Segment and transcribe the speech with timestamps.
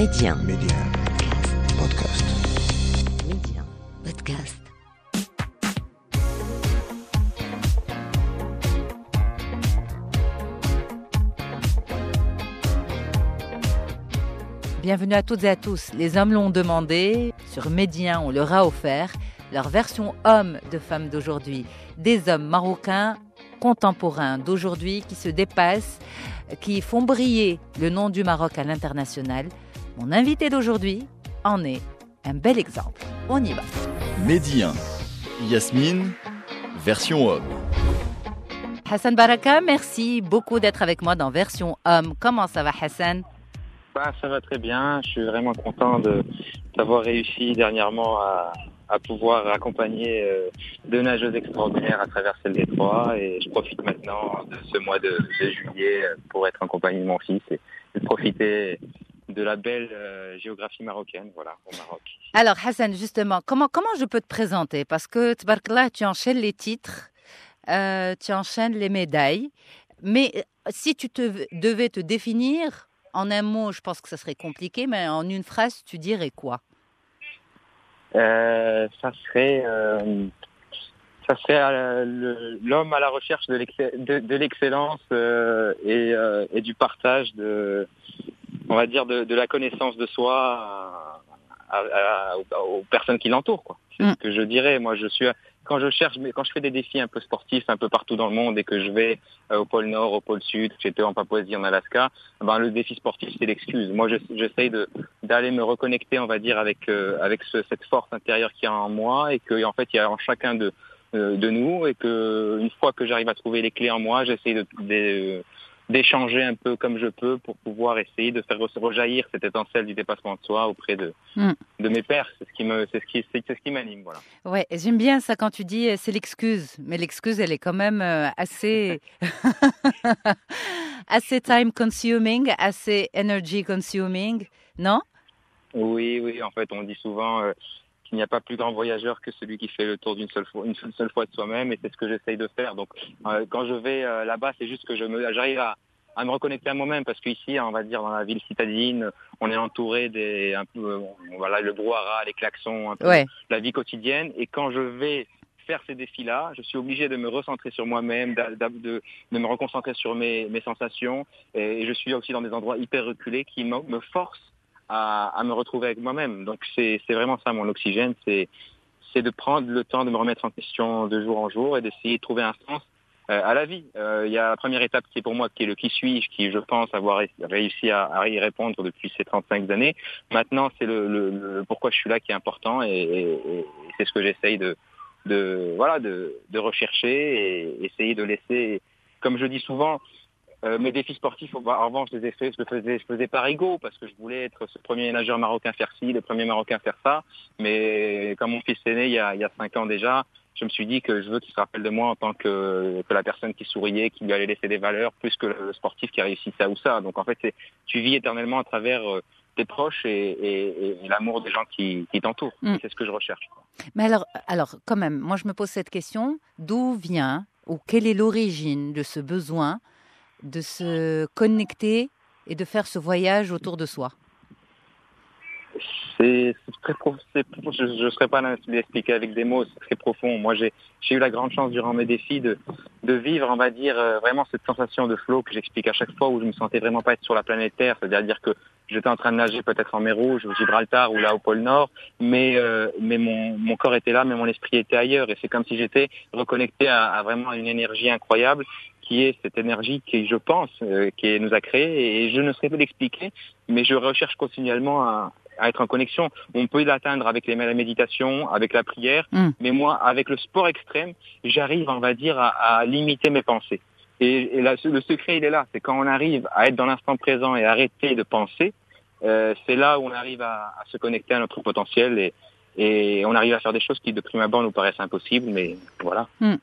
[0.00, 0.34] Médien.
[0.36, 0.78] Médien.
[1.78, 2.24] Podcast.
[3.28, 3.66] Médien.
[4.02, 4.56] Podcast.
[14.80, 15.92] Bienvenue à toutes et à tous.
[15.92, 17.34] Les hommes l'ont demandé.
[17.52, 19.12] Sur Médien, on leur a offert
[19.52, 21.66] leur version homme de femmes d'aujourd'hui.
[21.98, 23.18] Des hommes marocains
[23.60, 25.98] contemporains d'aujourd'hui qui se dépassent,
[26.62, 29.46] qui font briller le nom du Maroc à l'international.
[29.98, 31.06] Mon invité d'aujourd'hui
[31.44, 31.80] en est
[32.24, 33.02] un bel exemple.
[33.28, 33.62] On y va.
[34.26, 34.72] Médien.
[35.48, 36.12] Yasmine,
[36.84, 37.42] version homme.
[38.90, 42.14] Hassan Baraka, merci beaucoup d'être avec moi dans Version Homme.
[42.18, 43.22] Comment ça va Hassan?
[43.94, 45.00] Bah, Ça va très bien.
[45.04, 46.24] Je suis vraiment content de-
[46.76, 48.52] d'avoir réussi dernièrement à,
[48.88, 50.48] à pouvoir accompagner euh,
[50.86, 53.14] deux nageuses extraordinaires à travers celle des trois.
[53.16, 57.00] Et je profite maintenant de ce mois de, de juillet euh, pour être en compagnie
[57.00, 57.60] de mon fils et,
[57.94, 58.78] et de profiter
[59.30, 62.02] de la belle euh, géographie marocaine, voilà, au Maroc.
[62.34, 64.84] Alors Hassan, justement, comment, comment je peux te présenter?
[64.84, 65.34] Parce que,
[65.72, 67.10] là, tu enchaînes les titres,
[67.68, 69.50] euh, tu enchaînes les médailles.
[70.02, 74.16] Mais euh, si tu te, devais te définir en un mot, je pense que ça
[74.16, 76.60] serait compliqué, mais en une phrase, tu dirais quoi?
[78.14, 79.64] Euh, ça serait,
[81.28, 82.04] ça serait
[82.62, 85.00] l'homme à la recherche de l'excell- de- de l'excellence
[85.84, 87.88] et du partage de,
[88.70, 91.20] on va dire, de, de la connaissance de soi à-
[91.70, 93.62] à- à- aux, personnes qui l'entourent.
[93.64, 93.76] quoi.
[93.96, 94.10] C'est Mm.
[94.12, 94.78] ce que je dirais.
[94.78, 95.26] Moi, je suis
[95.64, 98.16] quand je cherche, mais quand je fais des défis un peu sportifs un peu partout
[98.16, 99.18] dans le monde et que je vais
[99.52, 102.08] euh, au pôle Nord, au pôle Sud, j'étais en Papouasie, en Alaska,
[102.40, 103.90] ben le défi sportif c'est l'excuse.
[103.92, 104.88] Moi, je- j'essaye de
[105.22, 108.66] d'aller me reconnecter, on va dire, avec euh, avec ce- cette force intérieure qu'il y
[108.66, 110.72] a en moi et que en fait il y a en chacun de
[111.14, 114.24] euh, de nous et que une fois que j'arrive à trouver les clés en moi,
[114.24, 115.42] j'essaye de, de-
[115.90, 119.86] d'échanger un peu comme je peux pour pouvoir essayer de faire re- rejaillir cette étincelle
[119.86, 121.52] du dépassement de soi auprès de Mm.
[121.78, 122.28] de mes pères.
[122.38, 124.18] C'est ce qui me c'est ce qui c'est ce qui m'anime, voilà.
[124.44, 127.72] Ouais, j'aime bien ça quand tu dis euh, c'est l'excuse, mais l'excuse elle est quand
[127.72, 129.00] même euh, assez
[131.08, 134.46] assez time consuming, assez energy consuming,
[134.78, 135.00] non?
[135.74, 137.52] Oui, oui, en fait, on dit souvent euh,
[138.04, 140.46] qu'il n'y a pas plus grand voyageur que celui qui fait le tour d'une seule
[140.46, 142.74] fois, une seule, seule fois de soi-même, et c'est ce que j'essaye de faire.
[142.74, 142.88] Donc,
[143.26, 145.76] euh, quand je vais euh, là-bas, c'est juste que je me, j'arrive à,
[146.16, 149.10] à me reconnecter à moi-même, parce qu'ici, on va dire dans la ville citadine,
[149.40, 150.98] on est entouré des, un peu, euh,
[151.36, 153.26] voilà, le brouhaha, les klaxons, un peu Ouais.
[153.48, 154.32] la vie quotidienne.
[154.36, 155.26] Et quand je vais
[155.66, 159.94] faire ces défis-là, je suis obligé de me recentrer sur moi-même, de, de me reconcentrer
[159.94, 161.26] sur mes, mes sensations.
[161.54, 164.52] Et, je suis aussi dans des endroits hyper reculés qui me, me forcent
[164.88, 166.44] à, à me retrouver avec moi-même.
[166.44, 168.48] Donc c'est vraiment ça mon oxygène, c'est
[169.14, 172.16] de prendre le temps de me remettre en question de jour en jour et d'essayer
[172.16, 172.82] de trouver un sens
[173.32, 173.84] à la vie.
[173.96, 175.88] Euh, Il y a la première étape qui est pour moi qui est le qui
[175.88, 179.94] suis-je, qui je pense avoir ré- réussi à, à y répondre depuis ces 35 années.
[180.32, 183.64] Maintenant c'est le, le, le pourquoi je suis là qui est important et, et- et
[183.96, 184.76] c'est ce que j'essaye de
[185.26, 187.14] de voilà de, de rechercher
[187.78, 188.80] et essayer de laisser
[189.20, 190.00] comme je dis souvent
[190.62, 193.78] euh, mes défis sportifs, en revanche, je les ai je faisais, je faisais par ego
[193.78, 196.98] parce que je voulais être ce premier nageur marocain faire ci, le premier marocain faire
[197.02, 197.24] ça.
[197.58, 200.24] Mais quand mon fils est né il y a, il y a cinq ans déjà,
[200.54, 203.02] je me suis dit que je veux qu'il se rappelle de moi en tant que,
[203.08, 206.10] que la personne qui souriait, qui lui allait laisser des valeurs, plus que le sportif
[206.10, 207.00] qui a réussi ça ou ça.
[207.00, 207.38] Donc en fait,
[207.86, 209.22] tu vis éternellement à travers euh,
[209.56, 212.52] tes proches et, et- et l'amour des gens qui, qui t'entourent.
[212.62, 212.76] Mm.
[212.82, 213.48] C'est ce que je recherche.
[213.94, 218.06] Mais alors, alors, quand même, moi je me pose cette question d'où vient ou quelle
[218.06, 219.80] est l'origine de ce besoin
[220.42, 222.10] de se connecter
[222.46, 224.10] et de faire ce voyage autour de soi?
[226.20, 227.18] C'est c'est très profond.
[227.34, 229.64] Je ne serais pas là de l'expliquer avec des mots.
[229.64, 230.38] C'est très profond.
[230.38, 232.58] Moi, j'ai j'ai eu la grande chance durant mes défis de,
[233.04, 236.12] de vivre, on va dire, euh, vraiment cette sensation de flow que j'explique à chaque
[236.18, 237.96] fois où je me sentais vraiment pas être sur la planète Terre.
[238.02, 238.50] C'est-à-dire que
[238.88, 241.60] j'étais en train de nager peut-être en mer Rouge, au Gibraltar ou là au pôle
[241.60, 241.88] Nord,
[242.20, 245.30] mais euh, mais mon, mon corps était là, mais mon esprit était ailleurs.
[245.30, 248.66] Et c'est comme si j'étais reconnecté à, à vraiment une énergie incroyable
[249.00, 252.24] qui est cette énergie qui, je pense, euh, qui nous a créés.
[252.24, 253.32] Et je ne saurais pas l'expliquer,
[253.68, 256.30] mais je recherche continuellement à, à être en connexion.
[256.54, 259.50] On peut l'atteindre avec les, la méditation, avec la prière, Mm.
[259.60, 261.12] mais moi, avec le sport extrême,
[261.44, 263.80] j'arrive, on va dire, à, à limiter mes pensées.
[264.20, 265.66] Et, le secret, il est là.
[265.72, 268.72] C'est quand on arrive à être dans l'instant présent et arrêter de penser,
[269.22, 272.34] euh, c'est là où on arrive à, à se connecter à notre potentiel et,
[272.76, 275.76] et on arrive à faire des choses qui, de prime abord, nous paraissent impossibles, mais
[276.02, 276.28] voilà.
[276.40, 276.54] Mm.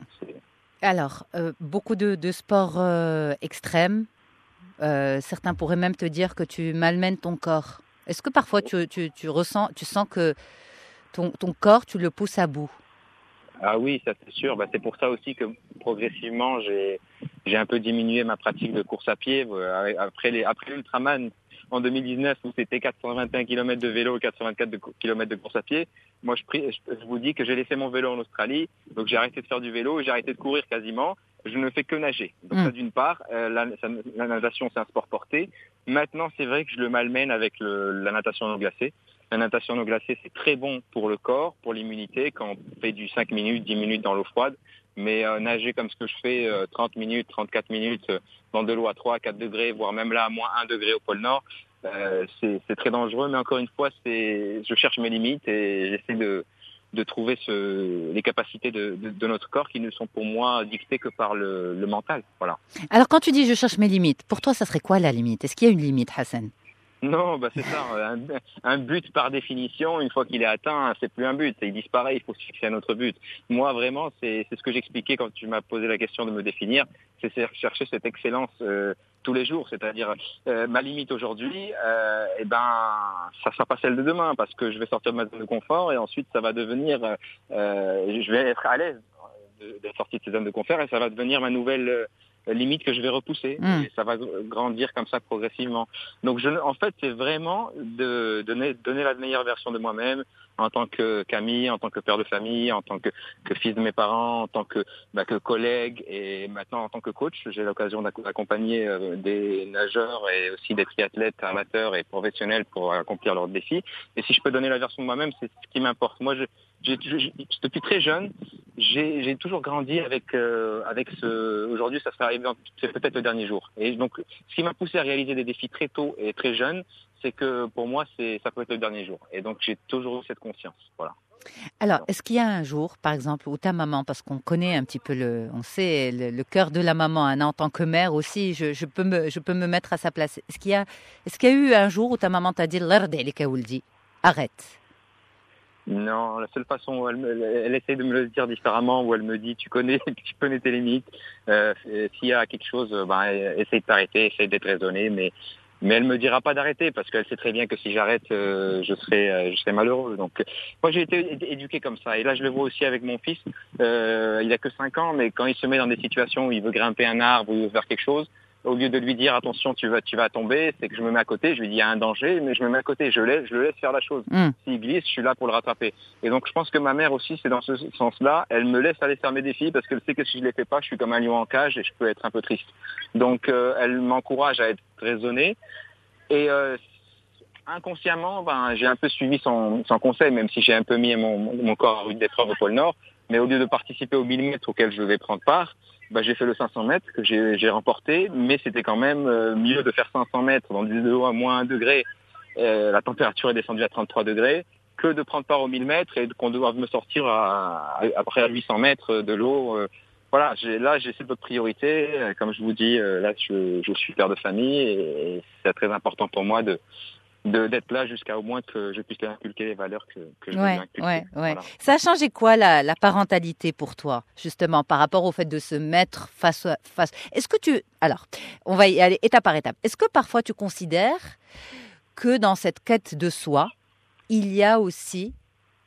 [0.82, 4.06] Alors, euh, beaucoup de, de sports euh, extrêmes.
[4.80, 7.80] Euh, certains pourraient même te dire que tu malmènes ton corps.
[8.08, 10.34] Est-ce que parfois tu, tu- ressens, tu sens que
[11.12, 12.70] ton, ton corps, tu le pousses à bout?
[13.60, 14.56] Ah oui, ça c'est sûr.
[14.56, 15.44] Bah, c'est pour ça aussi que
[15.80, 16.98] progressivement j'ai
[17.56, 19.46] un peu diminué ma pratique de course à pied.
[19.50, 21.30] Euh, Après les après l'ultraman,
[21.70, 24.70] en 2019 où c'était 421 km de vélo et 424
[25.00, 25.86] km de course à pied.
[26.22, 26.42] Moi, je,
[26.88, 29.60] je vous dis que j'ai laissé mon vélo en Australie, donc j'ai arrêté de faire
[29.60, 31.16] du vélo j'ai arrêté de courir quasiment.
[31.48, 32.34] Je ne fais que nager.
[32.42, 33.66] Donc ça, d'une part, euh, la,
[34.16, 35.50] la natation, c'est un sport porté.
[35.86, 38.92] Maintenant, c'est vrai que je le malmène avec le, la natation en eau glacée.
[39.30, 42.80] La natation en eau glacée, c'est très bon pour le corps, pour l'immunité, quand on
[42.80, 44.56] fait du 5 minutes, 10 minutes dans l'eau froide.
[44.96, 48.10] Mais euh, nager comme ce que je fais, 30 euh, minutes, 34 minutes,
[48.52, 51.00] dans de l'eau à 3, 4 degrés, voire même là à moins 1 degré au
[51.00, 51.44] pôle Nord,
[52.40, 53.28] c'est très dangereux.
[53.28, 56.44] Mais encore une fois, je cherche mes limites et j'essaie de,
[56.94, 60.98] de trouver les capacités de, de, de, notre corps qui ne sont pour moi dictées
[60.98, 62.22] que par le, le mental.
[62.38, 62.58] Voilà.
[62.90, 65.44] Alors quand tu dis je cherche mes limites, pour toi, ça serait quoi la limite?
[65.44, 66.50] Est-ce qu'il y a une limite, Hassan?
[67.02, 67.84] Non, bah c'est ça.
[67.94, 68.18] Un,
[68.64, 71.56] un, but par définition, une fois qu'il est atteint, c'est plus un but.
[71.62, 72.16] Il disparaît.
[72.16, 73.16] Il faut se fixer un autre but.
[73.48, 76.86] Moi, vraiment, c'est ce que j'expliquais quand tu m'as posé la question de me définir.
[77.20, 79.68] C'est chercher cette excellence euh, tous les jours.
[79.68, 80.14] C'est-à-dire
[80.46, 82.62] euh, ma limite aujourd'hui, euh, eh ben,
[83.44, 85.44] ça sera pas celle de demain parce que je vais sortir de ma zone de
[85.44, 87.00] confort et ensuite ça va devenir,
[87.50, 89.00] euh, je vais être à l'aise
[89.82, 92.06] d'être sorti de cette zone de confort et ça va devenir ma nouvelle
[92.46, 93.58] limite que je vais repousser.
[93.60, 93.82] Hmm.
[93.82, 95.88] Et ça va grandir comme ça progressivement.
[96.22, 100.24] Donc, je, en fait, c'est vraiment de donner, donner la meilleure version de moi-même
[100.58, 103.10] en tant que Camille, en tant que père de famille, en tant que,
[103.44, 107.00] que fils de mes parents, en tant que, bah, que collègue et maintenant en tant
[107.00, 107.36] que coach.
[107.46, 113.34] J'ai l'occasion d'accompagner euh, des nageurs et aussi des triathlètes amateurs et professionnels pour accomplir
[113.34, 113.82] leurs défis.
[114.16, 116.20] Et si je peux donner la version de moi-même, c'est ce qui m'importe.
[116.20, 116.44] Moi, je,
[116.84, 118.32] depuis très jeune,
[118.78, 121.66] j'ai toujours grandi avec euh, avec ce.
[121.66, 122.40] Aujourd'hui, ça serait
[122.80, 123.70] c'est peut-être le dernier jour.
[123.76, 124.12] Et donc,
[124.48, 126.84] ce qui m'a poussé à réaliser des défis très tôt et très jeune,
[127.22, 129.18] c'est que pour moi, c'est ça peut être le dernier jour.
[129.32, 130.74] Et donc, j'ai toujours eu cette conscience.
[130.96, 131.14] Voilà.
[131.80, 134.76] Alors, est-ce qu'il y a un jour, par exemple, où ta maman, parce qu'on connaît
[134.76, 137.82] un petit peu le, on sait le, cœur de la maman, hein, en tant que
[137.84, 140.38] mère aussi, je, peux me, je peux me mettre à sa place.
[140.48, 140.84] Est-ce qu'il y a,
[141.26, 142.80] est-ce qu'il y a eu un jour où ta maman t'a dit,
[144.22, 144.78] arrête?
[145.88, 149.22] Non, la seule façon où elle, elle essaie de me le dire différemment, où elle
[149.22, 151.06] me dit tu connais, tu connais tes limites.
[151.48, 153.24] Euh, S'il y a quelque chose, ben,
[153.56, 155.32] essaye de t'arrêter, essaye d'être raisonné, mais
[155.80, 158.82] mais elle me dira pas d'arrêter parce qu'elle sait très bien que si j'arrête, euh,
[158.82, 160.16] je serai euh, je serai malheureux.
[160.16, 160.42] Donc
[160.82, 163.38] moi j'ai été éduqué comme ça et là je le vois aussi avec mon fils.
[163.80, 166.52] Euh, il a que 5 ans, mais quand il se met dans des situations où
[166.52, 168.28] il veut grimper un arbre ou il veut faire quelque chose,
[168.64, 171.10] au lieu de lui dire attention tu vas tu vas tomber, c'est que je me
[171.10, 172.78] mets à côté, je lui dis il y a un danger, mais je me mets
[172.78, 174.24] à côté, je laisse je le laisse faire la chose.
[174.30, 174.48] Mm.
[174.64, 175.94] S'il glisse, je suis là pour le rattraper.
[176.22, 178.96] Et donc je pense que ma mère aussi c'est dans ce sens-là, elle me laisse
[179.00, 180.98] aller faire mes défis parce qu'elle sait que si je les fais pas, je suis
[180.98, 182.66] comme un lion en cage et je peux être un peu triste.
[183.14, 185.56] Donc euh, elle m'encourage à être raisonné
[186.30, 186.76] et euh,
[187.66, 191.14] inconsciemment, ben, j'ai un peu suivi son, son conseil, même si j'ai un peu mis
[191.16, 192.94] mon, mon corps à rude d'épreuve au pôle Nord.
[193.30, 195.76] Mais au lieu de participer aux 1000 mètres auxquels je vais prendre part,
[196.10, 199.82] bah, j'ai fait le 500 mètres que j'ai remporté, mais c'était quand même euh, mieux
[199.82, 202.04] de faire 500 mètres dans du l'eau à moins 1 degré,
[202.56, 204.64] euh, la température est descendue à 33 degrés,
[204.96, 208.48] que de prendre part aux 1000 mètres et qu'on doive me sortir à, après à
[208.48, 209.76] 800 mètres de l'eau.
[209.76, 209.88] Euh,
[210.30, 212.08] voilà, là j'ai cette priorité.
[212.38, 216.28] Comme je vous dis, là je, je suis père de famille et c'est très important
[216.28, 216.78] pour moi de,
[217.44, 220.58] d'être là jusqu'à au moins que je puisse leur inculquer les valeurs que, que je
[220.58, 221.54] ouais, veux ouais, ouais.
[221.78, 225.58] Ça a changé quoi la, la, parentalité pour toi, justement, par rapport au fait de
[225.58, 227.10] se mettre face à face?
[227.32, 227.82] Est-ce que tu...
[228.00, 228.26] Alors,
[228.66, 229.76] on va y aller étape par étape.
[229.82, 231.38] Est-ce que parfois tu considères
[232.14, 233.68] que dans cette quête de soi,
[234.28, 235.34] il y a aussi...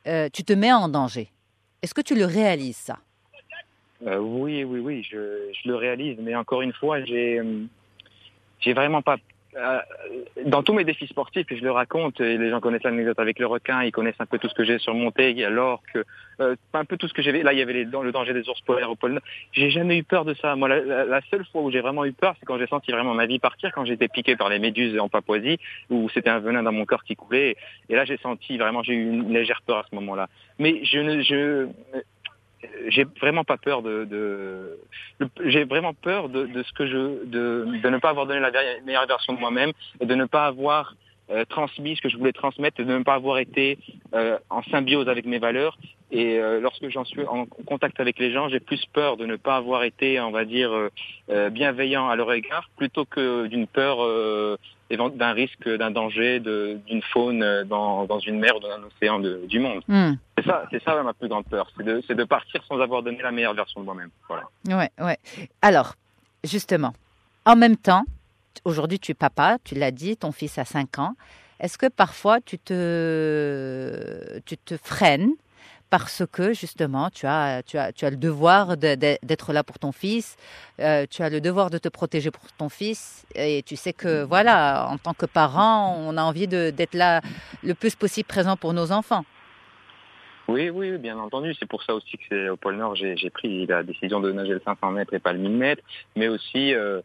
[0.07, 1.29] Euh, tu te mets en danger?
[1.81, 2.97] Est-ce que tu le réalises, ça?
[4.07, 6.17] Euh, Oui, oui, oui, je, je, le réalise.
[6.19, 7.39] Mais encore une fois, j'ai...
[7.39, 7.65] Euh,
[8.61, 9.17] j'ai vraiment pas
[10.45, 13.37] dans tous mes défis sportifs, et je le raconte, et les gens connaissent l'anecdote avec
[13.37, 16.05] le requin, ils connaissent un peu tout ce que j'ai surmonté, alors que
[16.39, 17.43] euh, un peu tout ce que j'avais.
[17.43, 19.23] Là, il y avait les, le danger des ours polaires au pôle Nord.
[19.51, 20.55] J'ai jamais eu peur de ça.
[20.55, 23.13] Moi, la, la, seule fois où j'ai vraiment eu peur, c'est quand j'ai senti vraiment
[23.13, 26.63] ma vie partir, quand j'étais piqué par les méduses en Papouasie, où c'était un venin
[26.63, 27.57] dans mon corps qui coulait.
[27.89, 30.29] Et là, j'ai senti vraiment, j'ai eu une légère peur à ce moment-là.
[30.59, 31.67] Mais je ne, je,
[32.87, 34.77] j'ai vraiment pas peur de, de
[35.45, 38.51] j'ai vraiment peur de, de, ce que je de, de ne pas avoir donné la
[38.85, 40.95] meilleure version de moi-même et de ne pas avoir
[41.29, 43.77] euh, transmis ce que je voulais transmettre et de ne pas avoir été
[44.13, 45.77] euh, en symbiose avec mes valeurs.
[46.11, 49.37] Et euh, lorsque j'en suis en contact avec les gens j'ai plus peur de ne
[49.37, 50.89] pas avoir été on va dire
[51.51, 53.99] bienveillant à leur égard plutôt que d'une peur
[54.97, 59.41] d'un risque, d'un danger, d'une faune dans, dans, une mer ou dans un océan de,
[59.47, 59.81] du monde.
[59.87, 60.13] Hmm.
[60.37, 63.21] C'est ça, c'est ça ma plus grande peur, c'est de, de, partir sans avoir donné
[63.21, 64.09] la meilleure version de moi-même.
[64.27, 64.43] Voilà.
[64.67, 65.17] Ouais, ouais.
[65.61, 65.95] Alors,
[66.43, 66.93] justement,
[67.45, 68.03] en même temps,
[68.65, 71.15] aujourd'hui tu es papa, tu l'as dit, ton fils a 5 ans.
[71.59, 75.33] Est-ce que parfois tu te, tu te freines
[75.91, 79.91] parce que justement, tu as, tu as, tu as le devoir d'être là pour ton
[79.91, 80.37] fils,
[80.79, 84.23] euh, tu as le devoir de te protéger pour ton fils, et tu sais que
[84.23, 87.21] voilà, en tant que parent, on a envie d'être là
[87.61, 89.25] le plus possible présent pour nos enfants.
[90.47, 91.53] Oui, oui, bien entendu.
[91.59, 94.61] C'est pour ça aussi que au pôle Nord, j'ai pris la décision de nager le
[94.63, 95.83] 500 mètres et pas le 1000 mètres,
[96.15, 97.01] mais aussi euh,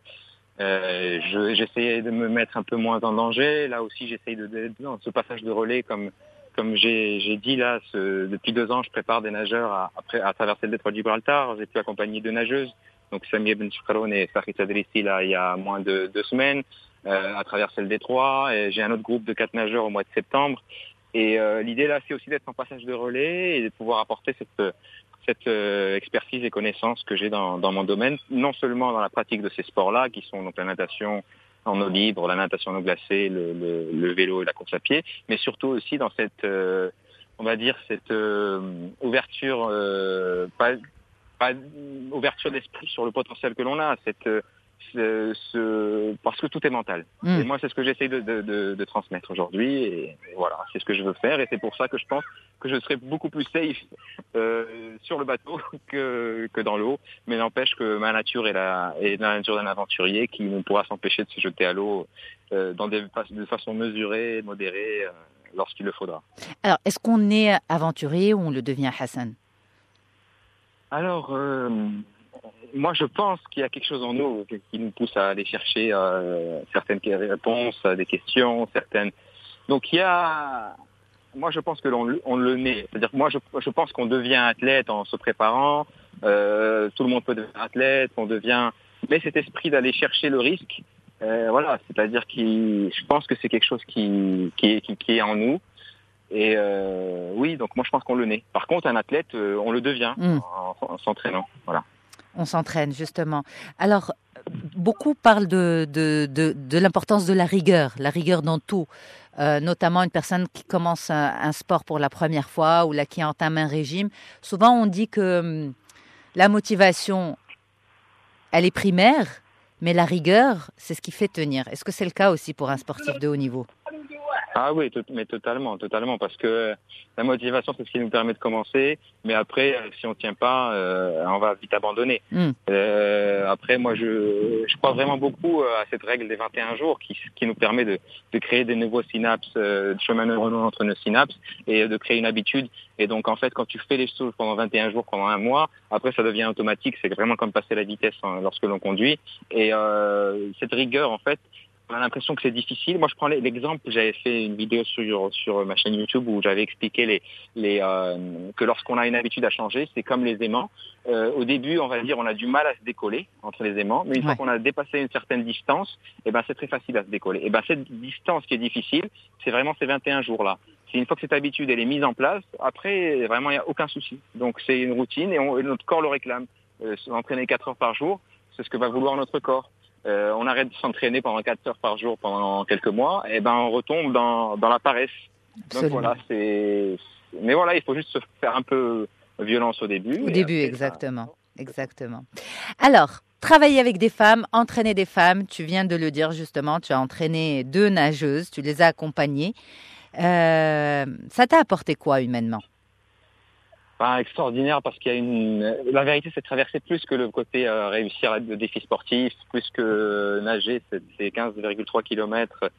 [0.61, 1.21] euh,
[1.55, 3.67] j'essayais de me mettre un peu moins en danger.
[3.67, 6.11] Là aussi, j'essaye de, dans ce passage de relais, comme
[6.57, 10.33] comme j'ai dit là, ce, depuis deux ans, je prépare des nageurs à, à, à
[10.33, 11.57] traverser le détroit de Gibraltar.
[11.59, 12.75] J'ai pu accompagner deux nageuses,
[13.13, 13.71] donc Samia Ben
[14.13, 16.63] et Farid Adrissi là il y a moins de deux semaines
[17.07, 18.51] euh, à traverser le détroit.
[18.71, 20.63] J'ai un autre groupe de quatre nageurs au mois de septembre.
[21.15, 24.35] Et euh, l'idée là, c'est aussi d'être en passage de relais et de pouvoir apporter
[24.39, 24.75] cette
[25.27, 29.09] cette euh, expertise et connaissances que j'ai dans, dans, mon domaine, non seulement dans la
[29.09, 31.25] pratique de ces sports-là, qui sont donc la natation
[31.67, 34.75] en eau libre, la natation en eau glacée, le, le, le vélo et la course
[34.75, 36.91] à pied, mais surtout aussi dans cette, euh,
[37.39, 39.71] on va dire, cette euh, ouverture,
[40.59, 40.73] pas,
[41.39, 41.53] pas
[42.13, 44.29] ouverture d'esprit sur le potentiel que l'on a, cette
[44.93, 47.05] ce, parce que tout est mental.
[47.23, 47.41] Mm.
[47.41, 49.85] Et moi, c'est ce que j'essaie de, de, de, de, transmettre aujourd'hui.
[49.85, 51.41] Et, voilà, c'est ce que je veux faire.
[51.41, 52.25] Et c'est pour ça que je pense
[52.61, 53.77] que je serai beaucoup plus safe
[54.35, 56.99] euh, sur le bateau que, que dans l'eau.
[57.27, 60.85] Mais n'empêche que ma nature est la, est la nature d'un aventurier qui ne pourra
[60.85, 62.07] s'empêcher de se jeter à l'eau
[62.53, 65.11] euh, dans des, de façon mesurée, modérée, euh,
[65.55, 66.23] lorsqu'il le faudra.
[66.63, 69.35] Alors, est-ce qu'on est aventurier ou on le devient Hassan?
[70.91, 71.37] Alors,
[72.77, 75.45] moi, je pense qu'il y a quelque chose en nous qui nous pousse à aller
[75.45, 79.11] chercher euh, certaines réponses des questions, certaines.
[79.69, 80.77] Donc, il y a.
[81.35, 82.87] Moi, je pense que l'on on le naît.
[82.91, 85.87] C'est-à-dire que moi, je, je pense qu'on devient athlète en se préparant.
[86.25, 88.11] Euh, tout le monde peut devenir athlète.
[88.17, 88.71] On devient.
[89.11, 90.83] Mais cet esprit d'aller chercher le risque,
[91.23, 91.79] euh, voilà.
[91.87, 95.37] C'est-à-dire que je pense que c'est quelque chose qui, qui, est, qui, qui est en
[95.37, 95.61] nous.
[96.31, 98.43] Et euh, oui, donc moi je pense qu'on le naît.
[98.53, 100.39] Par contre, un athlète, euh, on le devient mm.
[100.39, 101.47] en, en s'entraînant.
[101.67, 101.85] Voilà
[102.37, 103.43] on s'entraîne justement.
[103.79, 104.13] Alors,
[104.77, 108.87] beaucoup parlent de, de, de, l'importance de la rigueur, la rigueur dans tout.
[109.39, 113.59] Euh, notamment une personne qui commence un, sport pour la première fois ou qui entame
[113.59, 114.09] un régime.
[114.41, 115.75] Souvent, on dit que hum,
[116.35, 117.37] la motivation,
[118.51, 119.27] elle est primaire,
[119.83, 121.69] mais la rigueur, c'est ce qui fait tenir.
[121.69, 123.67] Est-ce que c'est le cas aussi pour un sportif de haut niveau?
[124.59, 126.75] Ah oui, mais totalement, totalement, parce que
[127.19, 130.33] la motivation, c'est ce qui nous permet de commencer, mais après, euh, si on tient
[130.33, 132.23] pas, euh, on va vite abandonner.
[132.33, 132.53] Hmm.
[132.71, 137.15] Euh, après, moi, je, je crois vraiment beaucoup à cette règle des 21 jours qui,
[137.35, 137.99] qui nous permet de,
[138.33, 142.69] de créer des nouveaux synapses, de chemin entre nos synapses et de créer une habitude.
[142.99, 145.69] Et donc, en fait, quand tu fais les choses pendant 21 jours, pendant un mois,
[145.91, 146.97] après, ça devient automatique.
[147.03, 149.19] C'est vraiment comme passer la vitesse hein, lorsque l'on conduit.
[149.51, 149.71] Et
[150.59, 151.39] cette rigueur, en fait,
[151.89, 152.99] on a l'impression que c'est difficile.
[152.99, 156.63] Moi, je prends l'exemple, j'avais fait une vidéo sur, sur ma chaîne YouTube où j'avais
[156.63, 157.23] expliqué les,
[157.55, 160.71] les, euh, que lorsqu'on a une habitude à changer, c'est comme les aimants.
[161.09, 163.79] Euh, au début, on va dire, on a du mal à se décoller entre les
[163.79, 166.99] aimants, mais une fois qu'on a dépassé une certaine distance, eh ben, c'est très facile
[166.99, 167.41] à se décoller.
[167.41, 169.09] Et eh ben, cette distance qui est difficile,
[169.45, 170.59] c'est vraiment ces 21 jours-là.
[170.91, 173.61] C'est une fois que cette habitude elle est mise en place, après, vraiment, il n'y
[173.61, 174.19] a aucun souci.
[174.35, 176.47] Donc, c'est une routine et, on, notre corps le réclame.
[176.85, 178.21] Euh, S'entraîner 4 heures par jour,
[178.57, 179.71] c'est ce que va vouloir notre corps.
[180.07, 183.55] Euh, on arrête de s'entraîner pendant 4 heures par jour pendant quelques mois, et ben
[183.55, 185.11] on retombe dans, dans la paresse.
[185.75, 186.97] Donc voilà, c'est.
[187.43, 189.09] Mais voilà, il faut juste se faire un peu
[189.39, 190.23] violence au début.
[190.23, 192.25] Au début, exactement, exactement.
[192.79, 193.21] Alors.
[193.43, 196.99] Travailler avec des femmes, entraîner des femmes, tu viens de le dire justement, tu as
[196.99, 199.53] entraîné deux nageuses, tu les as accompagnées.
[200.19, 202.63] Euh, ça t'a apporté quoi humainement?
[203.99, 205.77] Pas extraordinaire parce qu'il y a une.
[205.91, 210.41] La vérité, c'est traverser plus que le côté euh, réussir le défi sportif, plus que
[210.43, 212.71] nager, c'est 15,3 km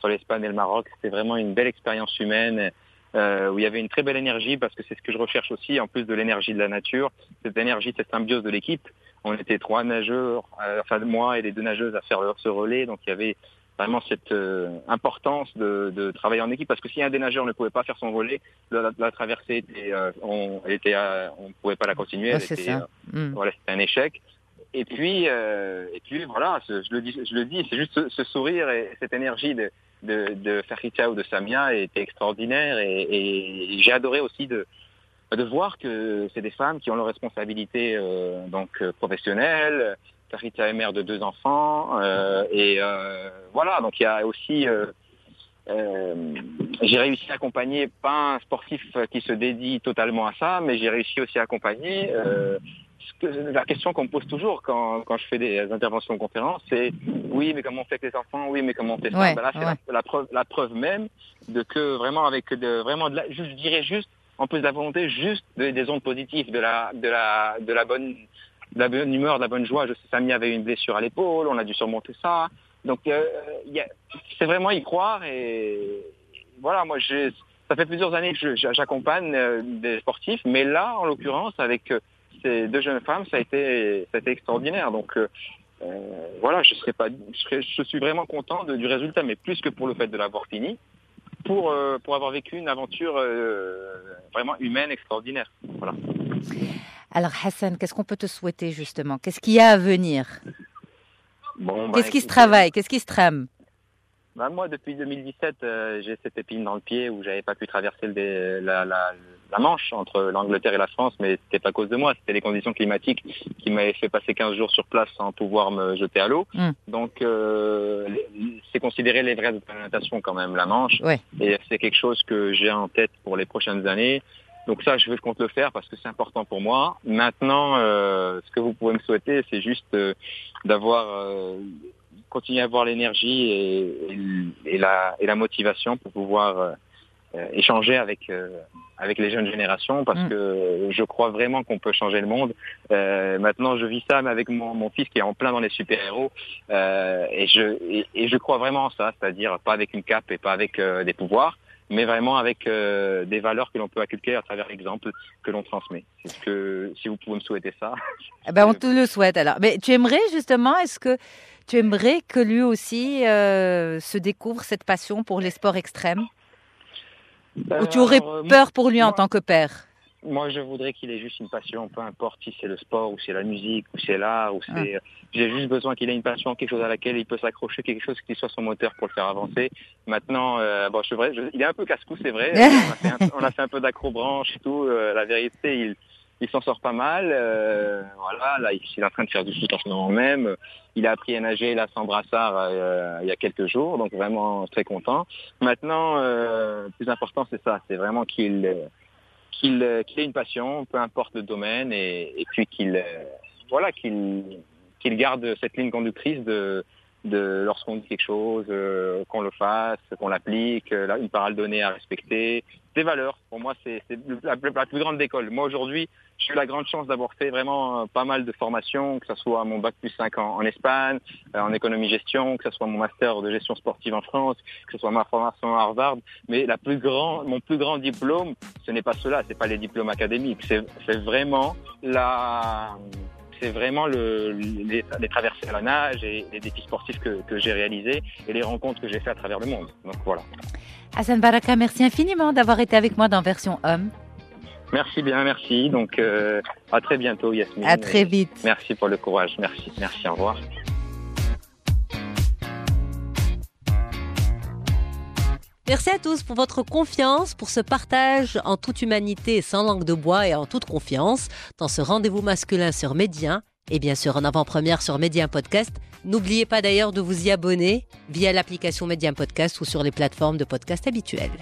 [0.00, 0.86] sur l'Espagne et le Maroc.
[0.96, 2.70] C'était vraiment une belle expérience humaine
[3.14, 5.18] euh, où il y avait une très belle énergie parce que c'est ce que je
[5.18, 7.12] recherche aussi, en plus de l'énergie de la nature,
[7.44, 8.88] cette énergie, cette symbiose de l'équipe.
[9.22, 12.86] On était trois nageurs, euh, enfin moi et les deux nageuses à faire ce relais,
[12.86, 13.36] donc il y avait
[13.78, 17.44] vraiment cette euh, importance de, de, travailler en équipe parce que si un des nageurs
[17.44, 18.40] ne pouvait pas faire son volet,
[18.70, 22.78] la, la traversée était, euh, on, était, euh, on pouvait pas la continuer, était, euh,
[23.12, 23.32] mm.
[23.34, 24.20] voilà, c'était un échec.
[24.76, 28.24] Et puis, et puis voilà, je le dis, je le dis, c'est juste ce, ce,
[28.24, 29.70] sourire et cette énergie de
[30.02, 34.66] de, de ou de Samia était extraordinaire et, et j'ai adoré aussi de
[35.30, 37.96] de voir que c'est des femmes qui ont leurs responsabilités
[38.48, 39.96] donc professionnelles,
[40.36, 44.66] Rita est mère de deux enfants euh, et euh, voilà donc il y a aussi
[44.68, 44.86] euh,
[46.82, 50.90] j'ai réussi à accompagner pas un sportif qui se dédie totalement à ça, mais j'ai
[50.90, 52.12] réussi aussi à accompagner
[53.22, 56.92] la question qu'on me pose toujours quand, quand je fais des interventions en conférence, c'est
[57.30, 58.48] oui, mais comment on fait avec les enfants?
[58.48, 59.34] Oui, mais comment on fait ça?
[59.34, 59.52] Ben Là,
[59.86, 61.08] c'est la, preuve, la preuve même
[61.48, 64.72] de que vraiment avec de, vraiment de la, je dirais juste en plus de la
[64.72, 68.16] volonté, juste des ondes positives, de la, de la, de la bonne,
[68.74, 69.86] de la bonne humeur, de la bonne joie.
[69.86, 72.48] Je sais, Samy avait une blessure à l'épaule, on a dû surmonter ça.
[72.84, 73.22] Donc, euh,
[74.38, 75.78] c'est vraiment y croire et
[76.60, 76.98] voilà, moi,
[77.68, 82.00] ça fait plusieurs années que j'accompagne euh, des sportifs, mais là, en l'occurrence, avec euh,
[82.42, 84.90] ces deux jeunes femmes, ça a été, ça a été extraordinaire.
[84.90, 85.18] Donc,
[86.40, 89.94] voilà, je serais pas, je, suis vraiment content du résultat, mais plus que pour le
[89.94, 90.78] fait de l'avoir fini,
[91.44, 93.94] pour, euh, pour avoir vécu une aventure euh,
[94.32, 95.50] vraiment humaine extraordinaire.
[95.78, 95.94] Voilà.
[97.14, 99.18] Alors Hassan, qu'est-ce qu'on peut te souhaiter justement?
[99.18, 100.26] Qu'est-ce qu'il y a à venir?
[101.58, 102.72] Bon, bah, Qu'est-ce qui se travaille?
[102.72, 103.46] Qu'est-ce qui se trame?
[104.34, 107.68] Bah, Moi, depuis 2017, euh, j'ai cette épine dans le pied où j'avais pas pu
[107.68, 109.12] traverser le, la, la,
[109.52, 112.32] la Manche entre l'Angleterre et la France, mais c'était pas à cause de moi, c'était
[112.32, 113.22] les conditions climatiques
[113.58, 116.48] qui m'avaient fait passer 15 jours sur place sans pouvoir me jeter à l'eau.
[116.54, 116.70] Hmm.
[116.88, 118.08] Donc euh,
[118.72, 121.00] c'est considéré les vraies de natation quand même, la Manche.
[121.40, 124.20] Et c'est quelque chose que j'ai en tête pour les prochaines années.
[124.66, 126.98] Donc ça, je veux compte le faire parce que c'est important pour moi.
[127.04, 130.14] Maintenant, euh, ce que vous pouvez me souhaiter, c'est juste euh,
[130.64, 131.58] d'avoir euh,
[132.30, 134.18] continuer à avoir l'énergie et,
[134.66, 136.72] et, la, et la motivation pour pouvoir euh,
[137.34, 138.60] euh, échanger avec euh,
[138.96, 140.28] avec les jeunes générations parce mm.
[140.28, 142.54] que je crois vraiment qu'on peut changer le monde.
[142.92, 145.58] Euh, maintenant, je vis ça mais avec mon, mon, fils qui est en plein dans
[145.58, 146.30] les super-héros
[146.70, 150.38] euh, et, je, et, je crois vraiment en ça, c'est-à-dire pas avec une cape et
[150.38, 151.58] pas avec des pouvoirs,
[151.90, 155.10] mais vraiment avec des valeurs que l'on peut inculquer à travers l'exemple
[155.42, 156.04] que l'on transmet.
[156.24, 157.94] Est-ce que si vous pouvez me souhaiter ça?
[158.48, 159.56] Eh ben, On te le souhaite alors.
[159.60, 161.18] Mais tu aimerais justement, est-ce que
[161.66, 166.26] tu aimerais que lui aussi se découvre cette passion pour les sports extrêmes?
[167.56, 169.86] Ou tu aurais euh, peur pour lui en tant que père?
[170.24, 173.16] Moi, je voudrais qu'il ait juste une passion, peu importe si c'est le sport ou
[173.24, 174.96] c'est la musique ou c'est l'art ou c'est.
[174.96, 175.00] Ah.
[175.32, 178.02] J'ai juste besoin qu'il ait une passion, quelque chose à laquelle il peut s'accrocher, quelque
[178.02, 179.70] chose qui soit son moteur pour le faire avancer.
[180.06, 182.52] Maintenant, euh, bon, je, vrai, il est un peu casse-cou, c'est vrai.
[183.34, 184.84] on, a fait un, peu d'accrobranche et tout.
[184.84, 185.96] Euh, la vérité, il,
[186.40, 187.30] il s'en sort pas mal.
[187.32, 190.56] Euh, voilà, là, il est en train de faire du foot en ce moment même.
[190.94, 194.12] Il a appris à nager là sans brassard euh, il y a quelques jours, donc
[194.12, 195.26] vraiment très content.
[195.60, 198.76] Maintenant, euh, le plus important, c'est ça, c'est vraiment qu'il
[199.60, 203.02] qu'il ait une passion, peu importe le domaine, et, et puis qu'il
[203.70, 204.60] voilà qu'il
[205.00, 206.84] qu'il garde cette ligne conductrice de
[207.24, 211.82] de lorsqu'on dit quelque chose, euh, qu'on le fasse, qu'on l'applique, euh, une parole donnée
[211.82, 213.38] à respecter, des valeurs.
[213.50, 214.02] Pour moi, c'est
[214.42, 215.50] la, la, plus grande école.
[215.50, 216.08] Moi, aujourd'hui,
[216.38, 219.34] j'ai eu la grande chance d'avoir fait vraiment euh, pas mal de formations, que ce
[219.34, 221.18] soit mon bac plus 5 en, Espagne,
[221.54, 224.56] en économie-gestion, que ce soit mon master de gestion sportive en France,
[224.86, 226.16] que ce soit ma formation à Harvard.
[226.48, 229.78] Mais la plus grand, mon plus grand diplôme, ce n'est pas cela, c'est pas les
[229.78, 232.96] diplômes académiques, c'est vraiment la
[233.60, 237.72] c'est vraiment le, les, traversées à la nage et les défis sportifs que, que j'ai
[237.72, 239.88] réalisés et les rencontres que j'ai fait à travers le monde.
[240.04, 240.42] Donc voilà.
[241.16, 244.10] Hassan Baraka, merci infiniment d'avoir été avec moi dans Version Homme.
[244.92, 245.90] Merci bien, merci.
[245.90, 246.60] Donc euh,
[246.92, 247.84] à très bientôt, Yasmine.
[247.84, 248.50] À très vite.
[248.64, 249.56] Merci pour le courage.
[249.58, 250.28] Merci, merci.
[250.28, 250.56] Au revoir.
[255.94, 260.12] Merci à tous pour votre confiance, pour ce partage en toute humanité, sans langue de
[260.12, 261.46] bois et en toute confiance
[261.78, 265.92] dans ce rendez-vous masculin sur Médien et bien sûr en avant-première sur Médien Podcast.
[266.24, 270.56] N'oubliez pas d'ailleurs de vous y abonner via l'application Médien Podcast ou sur les plateformes
[270.56, 271.52] de podcast habituelles.